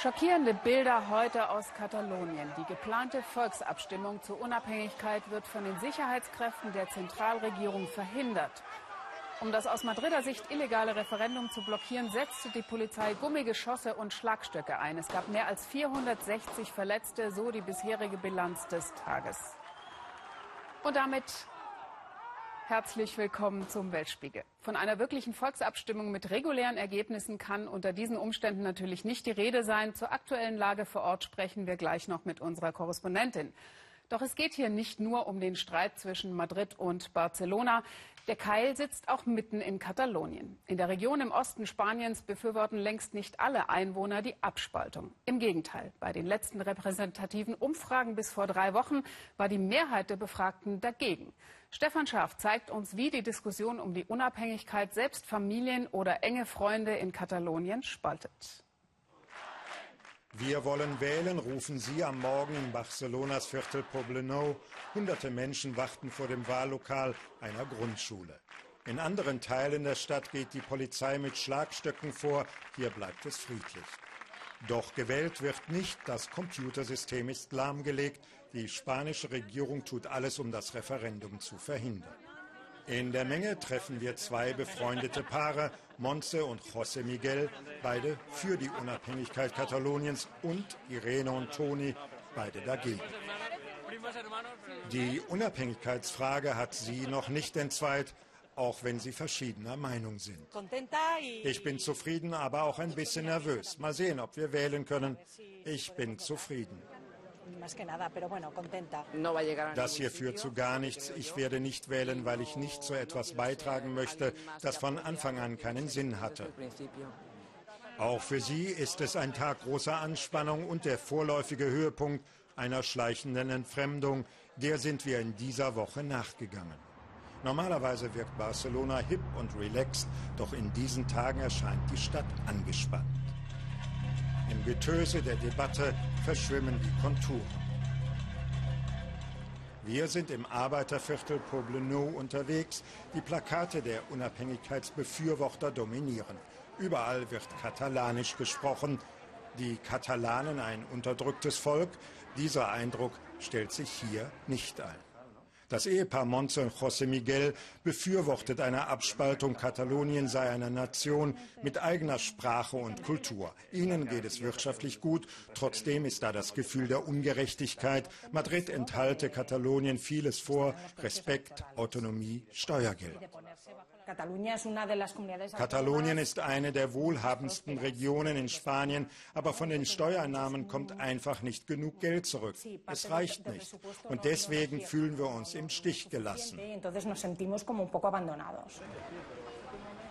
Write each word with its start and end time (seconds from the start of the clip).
Schockierende 0.00 0.54
Bilder 0.54 1.08
heute 1.10 1.50
aus 1.50 1.74
Katalonien. 1.74 2.52
Die 2.56 2.64
geplante 2.66 3.20
Volksabstimmung 3.34 4.22
zur 4.22 4.40
Unabhängigkeit 4.40 5.28
wird 5.28 5.44
von 5.44 5.64
den 5.64 5.76
Sicherheitskräften 5.80 6.72
der 6.72 6.88
Zentralregierung 6.90 7.88
verhindert. 7.88 8.62
Um 9.40 9.50
das 9.50 9.66
aus 9.66 9.82
Madrider 9.82 10.22
Sicht 10.22 10.52
illegale 10.52 10.94
Referendum 10.94 11.50
zu 11.50 11.64
blockieren, 11.64 12.10
setzte 12.10 12.50
die 12.50 12.62
Polizei 12.62 13.14
Gummigeschosse 13.14 13.96
und 13.96 14.12
Schlagstöcke 14.12 14.78
ein. 14.78 14.98
Es 14.98 15.08
gab 15.08 15.26
mehr 15.26 15.48
als 15.48 15.66
460 15.66 16.70
Verletzte, 16.70 17.32
so 17.32 17.50
die 17.50 17.60
bisherige 17.60 18.18
Bilanz 18.18 18.68
des 18.68 18.94
Tages. 19.04 19.56
Und 20.84 20.94
damit 20.94 21.24
Herzlich 22.68 23.16
willkommen 23.16 23.66
zum 23.70 23.92
Weltspiegel. 23.92 24.42
Von 24.60 24.76
einer 24.76 24.98
wirklichen 24.98 25.32
Volksabstimmung 25.32 26.10
mit 26.10 26.28
regulären 26.28 26.76
Ergebnissen 26.76 27.38
kann 27.38 27.66
unter 27.66 27.94
diesen 27.94 28.18
Umständen 28.18 28.62
natürlich 28.62 29.06
nicht 29.06 29.24
die 29.24 29.30
Rede 29.30 29.64
sein. 29.64 29.94
Zur 29.94 30.12
aktuellen 30.12 30.58
Lage 30.58 30.84
vor 30.84 31.00
Ort 31.00 31.24
sprechen 31.24 31.66
wir 31.66 31.78
gleich 31.78 32.08
noch 32.08 32.26
mit 32.26 32.42
unserer 32.42 32.72
Korrespondentin. 32.72 33.54
Doch 34.08 34.22
es 34.22 34.34
geht 34.34 34.54
hier 34.54 34.70
nicht 34.70 35.00
nur 35.00 35.26
um 35.26 35.38
den 35.38 35.54
Streit 35.54 35.98
zwischen 35.98 36.32
Madrid 36.32 36.78
und 36.78 37.12
Barcelona. 37.12 37.82
Der 38.26 38.36
Keil 38.36 38.74
sitzt 38.74 39.08
auch 39.08 39.26
mitten 39.26 39.60
in 39.60 39.78
Katalonien. 39.78 40.58
In 40.66 40.78
der 40.78 40.88
Region 40.88 41.20
im 41.20 41.30
Osten 41.30 41.66
Spaniens 41.66 42.22
befürworten 42.22 42.78
längst 42.78 43.12
nicht 43.12 43.38
alle 43.38 43.68
Einwohner 43.68 44.22
die 44.22 44.34
Abspaltung. 44.42 45.12
Im 45.26 45.38
Gegenteil, 45.38 45.92
bei 46.00 46.12
den 46.12 46.24
letzten 46.24 46.62
repräsentativen 46.62 47.54
Umfragen 47.54 48.14
bis 48.14 48.30
vor 48.30 48.46
drei 48.46 48.72
Wochen 48.72 49.02
war 49.36 49.48
die 49.48 49.58
Mehrheit 49.58 50.08
der 50.08 50.16
Befragten 50.16 50.80
dagegen. 50.80 51.34
Stefan 51.70 52.06
Schaaf 52.06 52.36
zeigt 52.38 52.70
uns, 52.70 52.96
wie 52.96 53.10
die 53.10 53.22
Diskussion 53.22 53.78
um 53.78 53.92
die 53.92 54.04
Unabhängigkeit 54.04 54.94
selbst 54.94 55.26
Familien 55.26 55.86
oder 55.86 56.22
enge 56.22 56.46
Freunde 56.46 56.96
in 56.96 57.12
Katalonien 57.12 57.82
spaltet. 57.82 58.64
Wir 60.34 60.62
wollen 60.64 61.00
wählen, 61.00 61.38
rufen 61.38 61.78
Sie 61.78 62.04
am 62.04 62.20
Morgen 62.20 62.54
in 62.54 62.70
Barcelonas 62.70 63.46
Viertel 63.46 63.82
Poblenou. 63.82 64.56
Hunderte 64.94 65.30
Menschen 65.30 65.76
warten 65.76 66.10
vor 66.10 66.28
dem 66.28 66.46
Wahllokal 66.46 67.14
einer 67.40 67.64
Grundschule. 67.64 68.38
In 68.86 68.98
anderen 68.98 69.40
Teilen 69.40 69.84
der 69.84 69.94
Stadt 69.94 70.30
geht 70.30 70.52
die 70.52 70.60
Polizei 70.60 71.18
mit 71.18 71.36
Schlagstöcken 71.36 72.12
vor. 72.12 72.46
Hier 72.76 72.90
bleibt 72.90 73.24
es 73.24 73.38
friedlich. 73.38 73.86
Doch 74.66 74.94
gewählt 74.94 75.40
wird 75.40 75.68
nicht. 75.70 75.98
Das 76.04 76.28
Computersystem 76.30 77.30
ist 77.30 77.52
lahmgelegt. 77.52 78.20
Die 78.52 78.68
spanische 78.68 79.30
Regierung 79.30 79.84
tut 79.84 80.06
alles, 80.06 80.38
um 80.38 80.52
das 80.52 80.74
Referendum 80.74 81.40
zu 81.40 81.56
verhindern. 81.56 82.14
In 82.86 83.12
der 83.12 83.24
Menge 83.24 83.58
treffen 83.58 84.00
wir 84.00 84.16
zwei 84.16 84.52
befreundete 84.54 85.22
Paare, 85.22 85.70
Monse 85.98 86.44
und 86.44 86.62
José 86.62 87.02
Miguel, 87.02 87.50
beide 87.82 88.16
für 88.30 88.56
die 88.56 88.70
Unabhängigkeit 88.80 89.54
Kataloniens 89.54 90.28
und 90.42 90.64
Irene 90.88 91.32
und 91.32 91.52
Toni, 91.52 91.94
beide 92.34 92.60
dagegen. 92.60 93.00
Die 94.92 95.20
Unabhängigkeitsfrage 95.28 96.54
hat 96.54 96.72
sie 96.74 97.06
noch 97.06 97.28
nicht 97.28 97.56
entzweit, 97.56 98.14
auch 98.54 98.82
wenn 98.82 98.98
sie 99.00 99.12
verschiedener 99.12 99.76
Meinung 99.76 100.18
sind. 100.18 100.38
Ich 101.42 101.62
bin 101.62 101.78
zufrieden, 101.78 102.34
aber 102.34 102.64
auch 102.64 102.78
ein 102.78 102.94
bisschen 102.94 103.26
nervös. 103.26 103.78
Mal 103.78 103.92
sehen, 103.92 104.20
ob 104.20 104.36
wir 104.36 104.52
wählen 104.52 104.84
können. 104.84 105.16
Ich 105.64 105.92
bin 105.92 106.18
zufrieden. 106.18 106.82
Das 109.74 109.94
hier 109.94 110.10
führt 110.10 110.38
zu 110.38 110.52
gar 110.52 110.78
nichts. 110.78 111.12
Ich 111.16 111.36
werde 111.36 111.60
nicht 111.60 111.88
wählen, 111.88 112.24
weil 112.24 112.40
ich 112.40 112.56
nicht 112.56 112.82
zu 112.82 112.94
etwas 112.94 113.34
beitragen 113.34 113.94
möchte, 113.94 114.32
das 114.62 114.76
von 114.76 114.98
Anfang 114.98 115.38
an 115.38 115.58
keinen 115.58 115.88
Sinn 115.88 116.20
hatte. 116.20 116.46
Auch 117.98 118.22
für 118.22 118.40
sie 118.40 118.64
ist 118.64 119.00
es 119.00 119.16
ein 119.16 119.34
Tag 119.34 119.62
großer 119.62 119.96
Anspannung 119.96 120.68
und 120.68 120.84
der 120.84 120.98
vorläufige 120.98 121.64
Höhepunkt 121.64 122.24
einer 122.54 122.82
schleichenden 122.82 123.50
Entfremdung. 123.50 124.24
Der 124.56 124.78
sind 124.78 125.06
wir 125.06 125.20
in 125.20 125.36
dieser 125.36 125.74
Woche 125.74 126.02
nachgegangen. 126.02 126.78
Normalerweise 127.44 128.12
wirkt 128.14 128.36
Barcelona 128.36 128.98
hip 128.98 129.20
und 129.38 129.56
relaxed, 129.58 130.08
doch 130.36 130.52
in 130.52 130.72
diesen 130.72 131.06
Tagen 131.06 131.40
erscheint 131.40 131.80
die 131.90 131.96
Stadt 131.96 132.24
angespannt. 132.46 133.06
Im 134.50 134.64
Getöse 134.64 135.22
der 135.22 135.36
Debatte 135.36 135.94
verschwimmen 136.24 136.80
die 136.82 137.02
Konturen. 137.02 137.68
Wir 139.84 140.06
sind 140.06 140.30
im 140.30 140.44
Arbeiterviertel 140.46 141.38
Poblenou 141.38 142.18
unterwegs. 142.18 142.82
Die 143.14 143.22
Plakate 143.22 143.80
der 143.80 144.02
Unabhängigkeitsbefürworter 144.10 145.70
dominieren. 145.70 146.36
Überall 146.78 147.30
wird 147.30 147.48
Katalanisch 147.62 148.36
gesprochen. 148.36 148.98
Die 149.58 149.76
Katalanen 149.76 150.60
ein 150.60 150.84
unterdrücktes 150.92 151.56
Volk. 151.56 151.88
Dieser 152.36 152.70
Eindruck 152.70 153.12
stellt 153.40 153.72
sich 153.72 153.90
hier 153.90 154.30
nicht 154.46 154.80
ein. 154.80 155.07
Das 155.68 155.84
Ehepaar 155.84 156.24
Monze 156.24 156.62
und 156.62 156.72
José 156.72 157.06
Miguel 157.06 157.52
befürwortet 157.84 158.58
eine 158.60 158.86
Abspaltung. 158.86 159.54
Katalonien 159.54 160.26
sei 160.26 160.48
eine 160.48 160.70
Nation 160.70 161.36
mit 161.62 161.82
eigener 161.82 162.18
Sprache 162.18 162.78
und 162.78 163.02
Kultur. 163.02 163.54
Ihnen 163.70 164.08
geht 164.08 164.24
es 164.24 164.40
wirtschaftlich 164.40 165.02
gut. 165.02 165.26
Trotzdem 165.52 166.06
ist 166.06 166.22
da 166.22 166.32
das 166.32 166.54
Gefühl 166.54 166.88
der 166.88 167.06
Ungerechtigkeit. 167.06 168.08
Madrid 168.32 168.70
enthalte 168.70 169.28
Katalonien 169.28 169.98
vieles 169.98 170.38
vor. 170.38 170.74
Respekt, 171.02 171.62
Autonomie, 171.76 172.46
Steuergeld. 172.50 173.18
Katalonien 175.56 176.18
ist 176.18 176.38
eine 176.38 176.72
der 176.72 176.94
wohlhabendsten 176.94 177.76
Regionen 177.78 178.36
in 178.36 178.48
Spanien, 178.48 179.10
aber 179.34 179.52
von 179.52 179.68
den 179.68 179.84
Steuereinnahmen 179.84 180.66
kommt 180.66 180.98
einfach 180.98 181.42
nicht 181.42 181.66
genug 181.66 182.00
Geld 182.00 182.24
zurück. 182.24 182.56
Es 182.86 183.10
reicht 183.10 183.46
nicht. 183.48 183.76
Und 184.04 184.24
deswegen 184.24 184.80
fühlen 184.80 185.18
wir 185.18 185.26
uns 185.28 185.54
im 185.54 185.68
Stich 185.68 186.08
gelassen. 186.08 186.58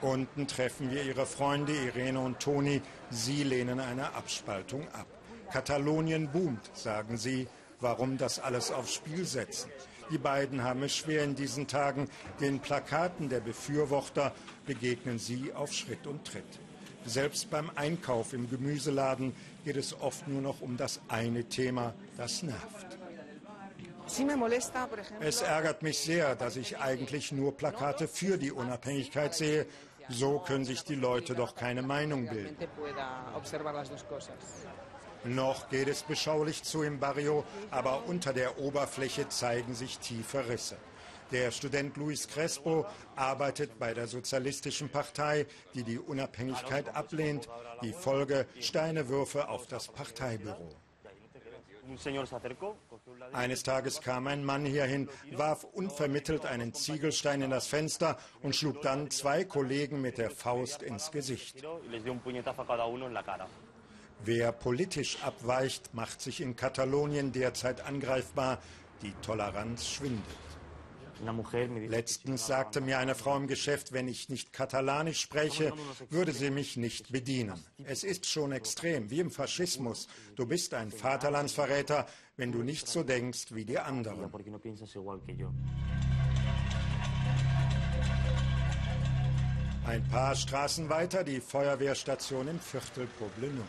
Unten 0.02 0.48
treffen 0.48 0.92
wir 0.92 1.04
ihre 1.04 1.26
Freunde 1.26 1.74
Irene 1.74 2.20
und 2.20 2.40
Toni. 2.40 2.84
Sie 3.10 3.44
lehnen 3.44 3.80
eine 3.80 4.14
Abspaltung 4.14 4.88
ab. 4.90 5.08
Katalonien 5.52 6.30
boomt, 6.32 6.70
sagen 6.74 7.18
sie. 7.18 7.48
Warum 7.80 8.18
das 8.18 8.40
alles 8.40 8.72
aufs 8.72 8.94
Spiel 8.94 9.26
setzen? 9.26 9.70
Die 10.10 10.18
beiden 10.18 10.64
haben 10.64 10.84
es 10.84 10.96
schwer 10.96 11.24
in 11.24 11.36
diesen 11.36 11.68
Tagen. 11.68 12.10
Den 12.40 12.60
Plakaten 12.60 13.30
der 13.30 13.42
Befürworter 13.42 14.34
begegnen 14.66 15.20
sie 15.20 15.54
auf 15.54 15.74
Schritt 15.74 16.08
und 16.08 16.26
Tritt. 16.26 16.60
Selbst 17.06 17.50
beim 17.50 17.70
Einkauf 17.76 18.34
im 18.34 18.50
Gemüseladen 18.50 19.36
geht 19.64 19.78
es 19.78 20.00
oft 20.00 20.28
nur 20.28 20.42
noch 20.42 20.62
um 20.62 20.76
das 20.78 21.00
eine 21.08 21.46
Thema, 21.46 21.94
das 22.18 22.44
nervt. 22.44 22.98
Es 25.20 25.42
ärgert 25.42 25.84
mich 25.84 26.00
sehr, 26.00 26.36
dass 26.36 26.56
ich 26.56 26.80
eigentlich 26.80 27.32
nur 27.32 27.56
Plakate 27.56 28.08
für 28.08 28.38
die 28.38 28.52
Unabhängigkeit 28.52 29.34
sehe. 29.34 29.66
So 30.10 30.40
können 30.40 30.64
sich 30.64 30.84
die 30.84 30.96
Leute 30.96 31.36
doch 31.36 31.56
keine 31.56 31.82
Meinung 31.82 32.28
bilden. 32.28 32.56
Noch 35.28 35.70
geht 35.70 35.90
es 35.90 36.04
beschaulich 36.04 36.64
zu 36.64 36.84
im 36.84 37.00
Barrio, 37.00 37.44
aber 37.70 38.06
unter 38.06 38.32
der 38.32 38.60
Oberfläche 38.60 39.28
zeigen 39.28 39.76
sich 39.76 40.00
tiefe 40.00 40.48
Risse. 40.48 40.78
Der 41.32 41.52
Student 41.52 41.98
Luis 41.98 42.30
Crespo 42.30 42.86
arbeitet 43.18 43.78
bei 43.78 43.94
der 43.94 44.08
Sozialistischen 44.08 44.88
Partei, 44.88 45.46
die 45.74 45.84
die 45.84 46.00
Unabhängigkeit 46.00 46.96
ablehnt. 46.96 47.50
Die 47.82 47.92
Folge 47.92 48.48
Steinewürfe 48.62 49.50
auf 49.50 49.68
das 49.68 49.90
Parteibüro. 49.90 50.70
Eines 53.34 53.64
Tages 53.64 54.02
kam 54.02 54.28
ein 54.28 54.46
Mann 54.46 54.66
hierhin, 54.66 55.10
warf 55.32 55.66
unvermittelt 55.66 56.46
einen 56.46 56.74
Ziegelstein 56.74 57.42
in 57.42 57.50
das 57.50 57.68
Fenster 57.68 58.18
und 58.42 58.56
schlug 58.56 58.82
dann 58.82 59.12
zwei 59.12 59.44
Kollegen 59.44 60.02
mit 60.02 60.18
der 60.18 60.32
Faust 60.32 60.82
ins 60.82 61.12
Gesicht. 61.12 61.64
Wer 64.24 64.52
politisch 64.52 65.24
abweicht, 65.24 65.94
macht 65.94 66.22
sich 66.22 66.42
in 66.42 66.56
Katalonien 66.56 67.32
derzeit 67.32 67.82
angreifbar. 67.82 68.60
Die 69.02 69.14
Toleranz 69.22 69.88
schwindet. 69.88 70.24
Letztens 71.88 72.46
sagte 72.46 72.82
mir 72.82 73.00
eine 73.00 73.16
Frau 73.16 73.36
im 73.38 73.48
Geschäft, 73.48 73.92
wenn 73.92 74.08
ich 74.08 74.30
nicht 74.30 74.54
katalanisch 74.54 75.20
spreche, 75.22 75.74
würde 76.10 76.32
sie 76.32 76.52
mich 76.52 76.78
nicht 76.78 77.12
bedienen. 77.12 77.64
Es 77.86 78.04
ist 78.04 78.26
schon 78.26 78.52
extrem, 78.52 79.10
wie 79.10 79.20
im 79.20 79.32
Faschismus. 79.32 80.08
Du 80.36 80.46
bist 80.46 80.74
ein 80.74 80.92
Vaterlandsverräter, 80.92 82.06
wenn 82.36 82.52
du 82.52 82.60
nicht 82.60 82.88
so 82.88 83.04
denkst 83.04 83.48
wie 83.52 83.66
die 83.66 83.80
anderen. 83.80 84.32
Ein 89.86 90.04
paar 90.10 90.36
Straßen 90.36 90.90
weiter 90.90 91.24
die 91.24 91.40
Feuerwehrstation 91.40 92.48
im 92.48 92.60
Viertel 92.60 93.08
Poblenou. 93.18 93.64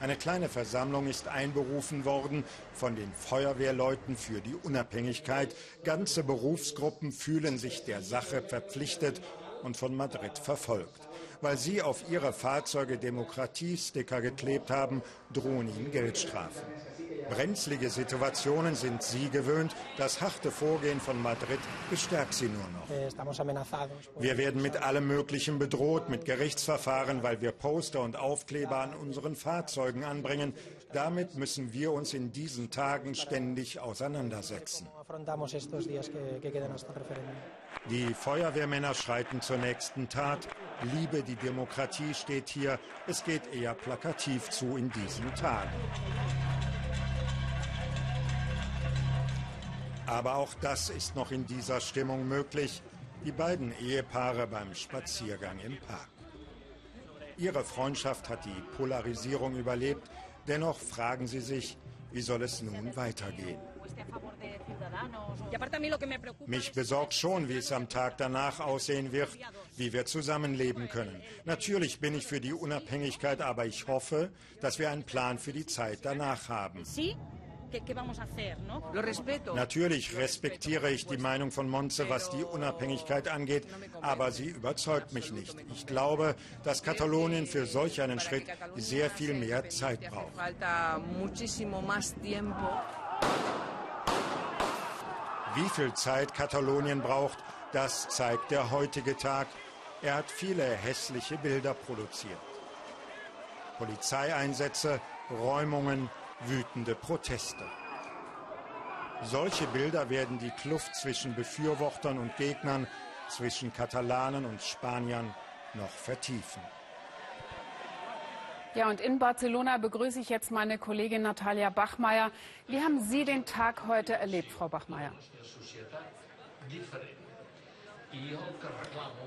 Eine 0.00 0.16
kleine 0.16 0.48
Versammlung 0.48 1.08
ist 1.08 1.28
einberufen 1.28 2.06
worden 2.06 2.42
von 2.72 2.96
den 2.96 3.12
Feuerwehrleuten 3.12 4.16
für 4.16 4.40
die 4.40 4.54
Unabhängigkeit. 4.54 5.54
Ganze 5.84 6.24
Berufsgruppen 6.24 7.12
fühlen 7.12 7.58
sich 7.58 7.84
der 7.84 8.00
Sache 8.00 8.40
verpflichtet 8.40 9.20
und 9.62 9.76
von 9.76 9.94
Madrid 9.94 10.38
verfolgt. 10.38 11.06
Weil 11.42 11.58
sie 11.58 11.82
auf 11.82 12.10
ihre 12.10 12.32
Fahrzeuge 12.32 12.96
Demokratiesticker 12.96 14.22
geklebt 14.22 14.70
haben, 14.70 15.02
drohen 15.34 15.68
ihnen 15.68 15.92
Geldstrafen. 15.92 16.62
Brenzlige 17.30 17.90
Situationen 17.90 18.74
sind 18.74 19.02
sie 19.02 19.30
gewöhnt. 19.30 19.74
Das 19.96 20.20
harte 20.20 20.50
Vorgehen 20.50 21.00
von 21.00 21.20
Madrid 21.22 21.60
bestärkt 21.88 22.34
sie 22.34 22.48
nur 22.48 22.68
noch. 22.70 22.90
Eh, 22.90 23.08
wir 24.18 24.36
werden 24.36 24.60
mit 24.60 24.82
allem 24.82 25.06
Möglichen 25.06 25.58
bedroht, 25.58 26.08
mit 26.08 26.24
Gerichtsverfahren, 26.24 27.22
weil 27.22 27.40
wir 27.40 27.52
Poster 27.52 28.00
und 28.00 28.16
Aufkleber 28.16 28.78
an 28.78 28.94
unseren 28.94 29.36
Fahrzeugen 29.36 30.04
anbringen. 30.04 30.54
Damit 30.92 31.36
müssen 31.36 31.72
wir 31.72 31.92
uns 31.92 32.14
in 32.14 32.32
diesen 32.32 32.70
Tagen 32.70 33.14
ständig 33.14 33.78
auseinandersetzen. 33.78 34.88
Die 37.88 38.14
Feuerwehrmänner 38.14 38.94
schreiten 38.94 39.40
zur 39.40 39.56
nächsten 39.56 40.08
Tat. 40.08 40.48
Liebe 40.94 41.22
die 41.22 41.36
Demokratie 41.36 42.12
steht 42.12 42.48
hier. 42.48 42.78
Es 43.06 43.24
geht 43.24 43.54
eher 43.54 43.74
plakativ 43.74 44.50
zu 44.50 44.76
in 44.76 44.90
diesen 44.90 45.34
Tagen. 45.34 45.70
Aber 50.10 50.34
auch 50.34 50.54
das 50.54 50.90
ist 50.90 51.14
noch 51.14 51.30
in 51.30 51.46
dieser 51.46 51.80
Stimmung 51.80 52.26
möglich. 52.26 52.82
Die 53.24 53.30
beiden 53.30 53.72
Ehepaare 53.78 54.48
beim 54.48 54.74
Spaziergang 54.74 55.60
im 55.60 55.76
Park. 55.78 56.08
Ihre 57.36 57.62
Freundschaft 57.62 58.28
hat 58.28 58.44
die 58.44 58.76
Polarisierung 58.76 59.56
überlebt. 59.56 60.10
Dennoch 60.48 60.80
fragen 60.80 61.28
sie 61.28 61.40
sich, 61.40 61.78
wie 62.10 62.22
soll 62.22 62.42
es 62.42 62.60
nun 62.60 62.96
weitergehen? 62.96 63.60
Mich 66.46 66.72
besorgt 66.72 67.14
schon, 67.14 67.48
wie 67.48 67.58
es 67.58 67.70
am 67.70 67.88
Tag 67.88 68.16
danach 68.18 68.58
aussehen 68.58 69.12
wird, 69.12 69.28
wie 69.76 69.92
wir 69.92 70.06
zusammenleben 70.06 70.88
können. 70.88 71.22
Natürlich 71.44 72.00
bin 72.00 72.16
ich 72.16 72.26
für 72.26 72.40
die 72.40 72.52
Unabhängigkeit, 72.52 73.40
aber 73.40 73.66
ich 73.66 73.86
hoffe, 73.86 74.32
dass 74.60 74.80
wir 74.80 74.90
einen 74.90 75.04
Plan 75.04 75.38
für 75.38 75.52
die 75.52 75.66
Zeit 75.66 76.00
danach 76.02 76.48
haben. 76.48 76.84
Natürlich 79.54 80.16
respektiere 80.16 80.90
ich 80.90 81.06
die 81.06 81.18
Meinung 81.18 81.50
von 81.50 81.68
Monze, 81.68 82.08
was 82.08 82.30
die 82.30 82.42
Unabhängigkeit 82.42 83.28
angeht, 83.28 83.66
aber 84.00 84.32
sie 84.32 84.46
überzeugt 84.46 85.12
mich 85.12 85.32
nicht. 85.32 85.56
Ich 85.72 85.86
glaube, 85.86 86.34
dass 86.64 86.82
Katalonien 86.82 87.46
für 87.46 87.66
solch 87.66 88.00
einen 88.00 88.20
Schritt 88.20 88.44
sehr 88.76 89.10
viel 89.10 89.34
mehr 89.34 89.68
Zeit 89.68 90.00
braucht. 90.10 90.32
Wie 95.54 95.68
viel 95.70 95.92
Zeit 95.94 96.34
Katalonien 96.34 97.00
braucht, 97.00 97.38
das 97.72 98.08
zeigt 98.08 98.50
der 98.50 98.70
heutige 98.70 99.16
Tag. 99.16 99.48
Er 100.02 100.14
hat 100.14 100.30
viele 100.30 100.64
hässliche 100.64 101.36
Bilder 101.38 101.74
produziert. 101.74 102.38
Polizeieinsätze, 103.78 105.00
Räumungen, 105.30 106.10
wütende 106.46 106.94
Proteste. 106.94 107.64
Solche 109.22 109.66
Bilder 109.66 110.08
werden 110.08 110.38
die 110.38 110.50
Kluft 110.50 110.94
zwischen 110.94 111.34
Befürwortern 111.34 112.18
und 112.18 112.36
Gegnern, 112.36 112.86
zwischen 113.28 113.72
Katalanen 113.72 114.44
und 114.44 114.60
Spaniern 114.62 115.34
noch 115.74 115.90
vertiefen. 115.90 116.62
Ja, 118.74 118.88
und 118.88 119.00
in 119.00 119.18
Barcelona 119.18 119.78
begrüße 119.78 120.20
ich 120.20 120.28
jetzt 120.28 120.50
meine 120.50 120.78
Kollegin 120.78 121.22
Natalia 121.22 121.70
Bachmeier. 121.70 122.30
Wie 122.68 122.80
haben 122.80 123.00
Sie 123.00 123.24
den 123.24 123.44
Tag 123.44 123.82
heute 123.88 124.14
erlebt, 124.14 124.52
Frau 124.52 124.68
Bachmeier? 124.68 125.12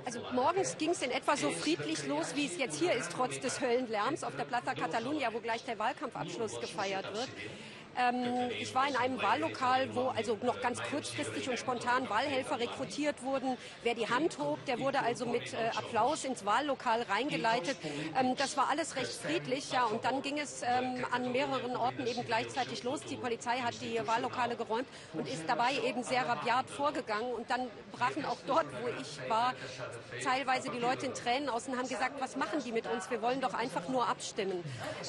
Also 0.06 0.20
morgens 0.34 0.78
ging 0.78 0.90
es 0.90 1.02
in 1.02 1.12
etwa 1.12 1.38
so 1.38 1.50
friedlich 1.52 2.06
los, 2.08 2.36
wie 2.36 2.46
es 2.46 2.58
jetzt 2.58 2.80
hier 2.80 2.94
ist, 2.94 3.12
trotz 3.12 3.40
des 3.40 3.62
Höllenlärms 3.62 4.24
auf 4.24 4.36
der 4.36 4.44
Plaza 4.44 4.74
Catalunya, 4.74 5.34
wo 5.34 5.40
gleich 5.40 5.64
der 5.64 5.80
Wahlkampfabschluss 5.80 6.60
gefeiert 6.60 7.06
wird. 7.14 7.30
Ähm, 7.98 8.50
ich 8.60 8.74
war 8.74 8.88
in 8.88 8.96
einem 8.96 9.22
Wahllokal, 9.22 9.94
wo 9.94 10.08
also 10.10 10.38
noch 10.42 10.62
ganz 10.62 10.82
kurzfristig 10.82 11.50
und 11.50 11.60
spontan 11.60 12.10
Wahlhelfer 12.10 12.60
rekrutiert 12.60 13.22
wurden. 13.22 13.58
Wer 13.84 13.94
die 13.94 14.10
Hand 14.10 14.40
hob, 14.40 14.64
der 14.66 14.80
wurde 14.80 15.00
also 15.02 15.26
mit 15.26 15.54
äh, 15.54 15.70
Applaus 15.76 16.26
ins 16.26 16.46
Wahllokal 16.46 17.04
reingeleitet. 17.04 17.78
Ähm, 18.20 18.36
das 18.36 18.58
war 18.58 18.70
alles 18.70 18.96
recht 18.96 19.12
friedlich, 19.12 19.72
ja. 19.72 19.86
Und 19.86 20.04
dann 20.06 20.22
ging 20.22 20.40
es 20.40 20.64
ähm, 20.64 21.06
an 21.12 21.32
mehreren 21.32 21.76
Orten 21.76 22.08
eben 22.08 22.26
gleichzeitig 22.26 22.84
los. 22.84 23.02
Die 23.02 23.16
Polizei 23.16 23.58
hat 23.58 23.76
die 23.82 24.00
Wahllokale 24.06 24.56
geräumt 24.56 24.88
und 25.14 25.28
ist 25.28 25.44
dabei 25.48 25.74
eben 25.86 26.04
sehr 26.04 26.28
rabiat 26.28 26.70
vorgegangen. 26.70 27.32
Und 27.34 27.50
dann 27.52 27.70
brachen 27.92 28.26
auch 28.26 28.38
dort, 28.48 28.66
wo 28.82 28.88
ich 29.02 29.30
war, 29.30 29.54
teilweise 30.24 30.70
die 30.72 30.80
Leute 30.80 31.06
in 31.06 31.14
Tränen 31.14 31.50
aus 31.50 31.68
und 31.68 31.78
haben 31.78 31.88
gesagt, 31.88 32.20
was 32.20 32.36
machen 32.38 32.60
die 32.66 32.72
mit 32.72 32.88
uns? 32.88 33.10
Wir 33.12 33.22
wollen 33.22 33.42
doch 33.42 33.54
einfach 33.54 33.88
nur 33.88 34.08
abstimmen. 34.08 34.64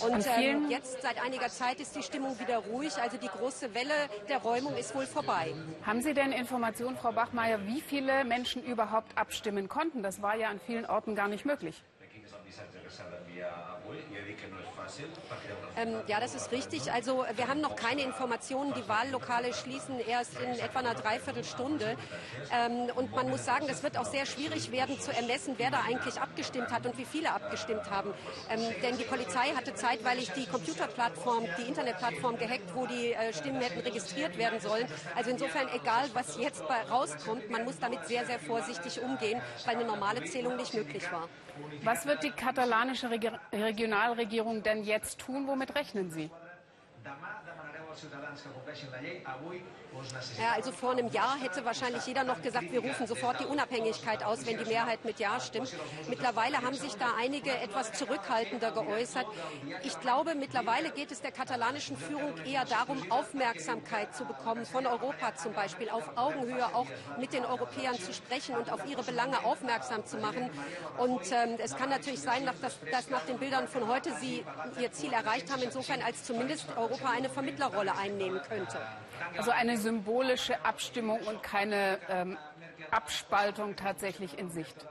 Und 0.06 0.26
ähm, 0.38 0.70
jetzt 0.70 1.00
seit 1.00 1.22
einiger 1.22 1.48
Zeit 1.48 1.80
ist 1.80 1.96
die 1.96 2.02
Stimmung 2.02 2.38
wieder 2.38 2.58
ruhig 2.58 2.73
ruhig. 2.74 2.92
Also 3.00 3.16
die 3.16 3.28
große 3.28 3.74
Welle 3.74 3.94
der 4.28 4.38
Räumung 4.38 4.76
ist 4.76 4.94
wohl 4.94 5.06
vorbei. 5.06 5.54
Haben 5.86 6.02
Sie 6.02 6.14
denn 6.14 6.32
Informationen, 6.32 6.96
Frau 6.96 7.12
Bachmeier, 7.12 7.58
wie 7.66 7.80
viele 7.80 8.24
Menschen 8.24 8.62
überhaupt 8.64 9.16
abstimmen 9.16 9.68
konnten? 9.68 10.02
Das 10.02 10.20
war 10.20 10.36
ja 10.36 10.48
an 10.48 10.60
vielen 10.66 10.86
Orten 10.86 11.14
gar 11.14 11.28
nicht 11.28 11.44
möglich. 11.44 11.82
Ähm, 15.76 15.96
ja, 16.06 16.20
das 16.20 16.34
ist 16.34 16.52
richtig. 16.52 16.92
Also 16.92 17.24
wir 17.36 17.48
haben 17.48 17.60
noch 17.60 17.76
keine 17.76 18.02
Informationen. 18.02 18.74
Die 18.74 18.88
Wahllokale 18.88 19.52
schließen 19.52 19.98
erst 20.00 20.38
in 20.40 20.58
etwa 20.58 20.80
einer 20.80 20.94
Dreiviertelstunde. 20.94 21.96
Ähm, 22.52 22.90
und 22.94 23.12
man 23.12 23.28
muss 23.28 23.44
sagen, 23.44 23.66
das 23.68 23.82
wird 23.82 23.98
auch 23.98 24.04
sehr 24.04 24.26
schwierig 24.26 24.70
werden 24.72 24.98
zu 25.00 25.12
ermessen, 25.12 25.54
wer 25.58 25.70
da 25.70 25.80
eigentlich 25.86 26.20
abgestimmt 26.20 26.70
hat 26.70 26.86
und 26.86 26.96
wie 26.98 27.04
viele 27.04 27.32
abgestimmt 27.32 27.90
haben. 27.90 28.12
Ähm, 28.50 28.60
denn 28.82 28.96
die 28.98 29.04
Polizei 29.04 29.52
hatte 29.54 29.74
zeitweilig 29.74 30.32
die 30.32 30.46
Computerplattform, 30.46 31.44
die 31.58 31.68
Internetplattform 31.68 32.38
gehackt, 32.38 32.74
wo 32.74 32.86
die 32.86 33.12
äh, 33.12 33.32
Stimmen 33.32 33.60
hätten 33.60 33.80
registriert 33.80 34.38
werden 34.38 34.60
sollen. 34.60 34.86
Also 35.14 35.30
insofern, 35.30 35.68
egal 35.74 36.08
was 36.14 36.36
jetzt 36.36 36.62
rauskommt, 36.90 37.50
man 37.50 37.64
muss 37.64 37.78
damit 37.78 38.06
sehr, 38.06 38.26
sehr 38.26 38.38
vorsichtig 38.38 39.00
umgehen, 39.00 39.40
weil 39.64 39.76
eine 39.76 39.84
normale 39.84 40.24
Zählung 40.24 40.56
nicht 40.56 40.74
möglich 40.74 41.10
war. 41.12 41.28
Was 41.82 42.04
wird 42.06 42.24
die 42.24 42.30
katalanische 42.30 43.08
Regionalregierung 43.52 44.62
denn 44.62 44.73
jetzt 44.82 45.20
tun? 45.20 45.46
Womit 45.46 45.74
rechnen 45.74 46.10
Sie? 46.10 46.30
Ja, 50.38 50.52
also 50.54 50.72
vor 50.72 50.92
einem 50.92 51.08
Jahr 51.10 51.38
hätte 51.38 51.64
wahrscheinlich 51.64 52.06
jeder 52.06 52.24
noch 52.24 52.42
gesagt, 52.42 52.72
wir 52.72 52.80
rufen 52.80 53.06
sofort 53.06 53.38
die 53.40 53.44
Unabhängigkeit 53.44 54.24
aus, 54.24 54.44
wenn 54.46 54.58
die 54.58 54.64
Mehrheit 54.64 55.04
mit 55.04 55.20
Ja 55.20 55.38
stimmt. 55.38 55.72
Mittlerweile 56.08 56.62
haben 56.62 56.74
sich 56.74 56.94
da 56.96 57.14
einige 57.18 57.50
etwas 57.50 57.92
zurückhaltender 57.92 58.72
geäußert. 58.72 59.26
Ich 59.84 59.98
glaube, 60.00 60.34
mittlerweile 60.34 60.90
geht 60.90 61.12
es 61.12 61.20
der 61.20 61.30
katalanischen 61.30 61.96
Führung 61.96 62.36
eher 62.44 62.64
darum, 62.64 63.10
Aufmerksamkeit 63.10 64.14
zu 64.16 64.24
bekommen, 64.24 64.66
von 64.66 64.86
Europa 64.86 65.36
zum 65.36 65.52
Beispiel, 65.52 65.90
auf 65.90 66.16
Augenhöhe 66.16 66.66
auch 66.74 66.86
mit 67.18 67.32
den 67.32 67.44
Europäern 67.44 67.94
zu 67.94 68.12
sprechen 68.12 68.56
und 68.56 68.72
auf 68.72 68.84
ihre 68.86 69.02
Belange 69.02 69.44
aufmerksam 69.44 70.04
zu 70.04 70.16
machen. 70.16 70.50
Und 70.98 71.30
ähm, 71.30 71.56
es 71.58 71.76
kann 71.76 71.90
natürlich 71.90 72.20
sein, 72.20 72.46
dass, 72.46 72.78
dass 72.90 73.10
nach 73.10 73.24
den 73.26 73.38
Bildern 73.38 73.68
von 73.68 73.86
heute 73.88 74.12
sie 74.16 74.44
ihr 74.80 74.92
Ziel 74.92 75.12
erreicht 75.12 75.52
haben, 75.52 75.62
insofern 75.62 76.02
als 76.02 76.24
zumindest 76.24 76.66
Europa 76.76 77.10
eine 77.10 77.28
Vermittlerrolle 77.28 77.83
einnehmen 77.92 78.40
könnte. 78.42 78.78
Also 79.36 79.50
eine 79.50 79.76
symbolische 79.78 80.64
Abstimmung 80.64 81.20
und 81.22 81.42
keine 81.42 81.98
ähm, 82.08 82.38
Abspaltung 82.90 83.76
tatsächlich 83.76 84.38
in 84.38 84.50
Sicht. 84.50 84.86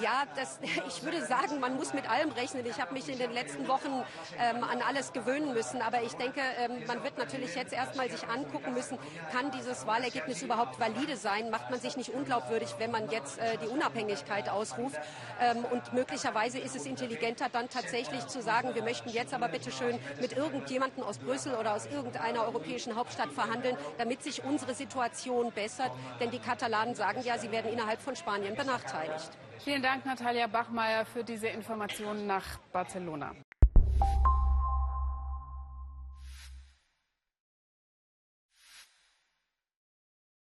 Ja, 0.00 0.24
das, 0.36 0.58
ich 0.88 1.02
würde 1.02 1.24
sagen, 1.24 1.60
man 1.60 1.76
muss 1.76 1.92
mit 1.92 2.08
allem 2.08 2.30
rechnen. 2.32 2.64
Ich 2.66 2.80
habe 2.80 2.92
mich 2.92 3.08
in 3.08 3.18
den 3.18 3.32
letzten 3.32 3.68
Wochen 3.68 4.02
ähm, 4.38 4.64
an 4.64 4.82
alles 4.82 5.12
gewöhnen 5.12 5.52
müssen. 5.52 5.82
Aber 5.82 6.02
ich 6.02 6.14
denke, 6.14 6.40
ähm, 6.58 6.86
man 6.86 7.02
wird 7.04 7.18
natürlich 7.18 7.54
jetzt 7.54 7.72
erstmal 7.72 8.10
sich 8.10 8.26
angucken 8.28 8.74
müssen, 8.74 8.98
kann 9.32 9.50
dieses 9.50 9.86
Wahlergebnis 9.86 10.42
überhaupt 10.42 10.80
valide 10.80 11.16
sein? 11.16 11.50
Macht 11.50 11.70
man 11.70 11.80
sich 11.80 11.96
nicht 11.96 12.10
unglaubwürdig, 12.10 12.74
wenn 12.78 12.90
man 12.90 13.10
jetzt 13.10 13.38
äh, 13.38 13.58
die 13.62 13.68
Unabhängigkeit 13.68 14.48
ausruft? 14.48 14.98
Ähm, 15.40 15.64
und 15.64 15.92
möglicherweise 15.92 16.58
ist 16.58 16.76
es 16.76 16.86
intelligenter, 16.86 17.48
dann 17.50 17.68
tatsächlich 17.68 18.26
zu 18.26 18.42
sagen, 18.42 18.74
wir 18.74 18.82
möchten 18.82 19.10
jetzt 19.10 19.34
aber 19.34 19.48
bitte 19.48 19.70
schön 19.70 19.98
mit 20.20 20.32
irgendjemandem 20.32 21.04
aus 21.04 21.18
Brüssel 21.18 21.54
oder 21.54 21.74
aus 21.74 21.86
irgendeiner 21.86 22.44
europäischen 22.44 22.96
Hauptstadt 22.96 23.30
verhandeln, 23.32 23.76
damit 23.98 24.22
sich 24.22 24.42
unsere 24.44 24.74
Situation 24.74 25.52
bessert. 25.52 25.90
Denn 26.20 26.30
die 26.30 26.38
Katalanen 26.38 26.94
sagen 26.94 27.22
ja, 27.24 27.38
sie 27.38 27.50
werden 27.50 27.72
innerhalb 27.72 28.00
von 28.00 28.16
Spanien 28.16 28.54
benachteiligt. 28.54 29.11
Vielen 29.58 29.82
Dank, 29.82 30.04
Natalia 30.04 30.46
Bachmeier, 30.46 31.04
für 31.04 31.22
diese 31.22 31.48
Informationen 31.48 32.26
nach 32.26 32.58
Barcelona. 32.72 33.32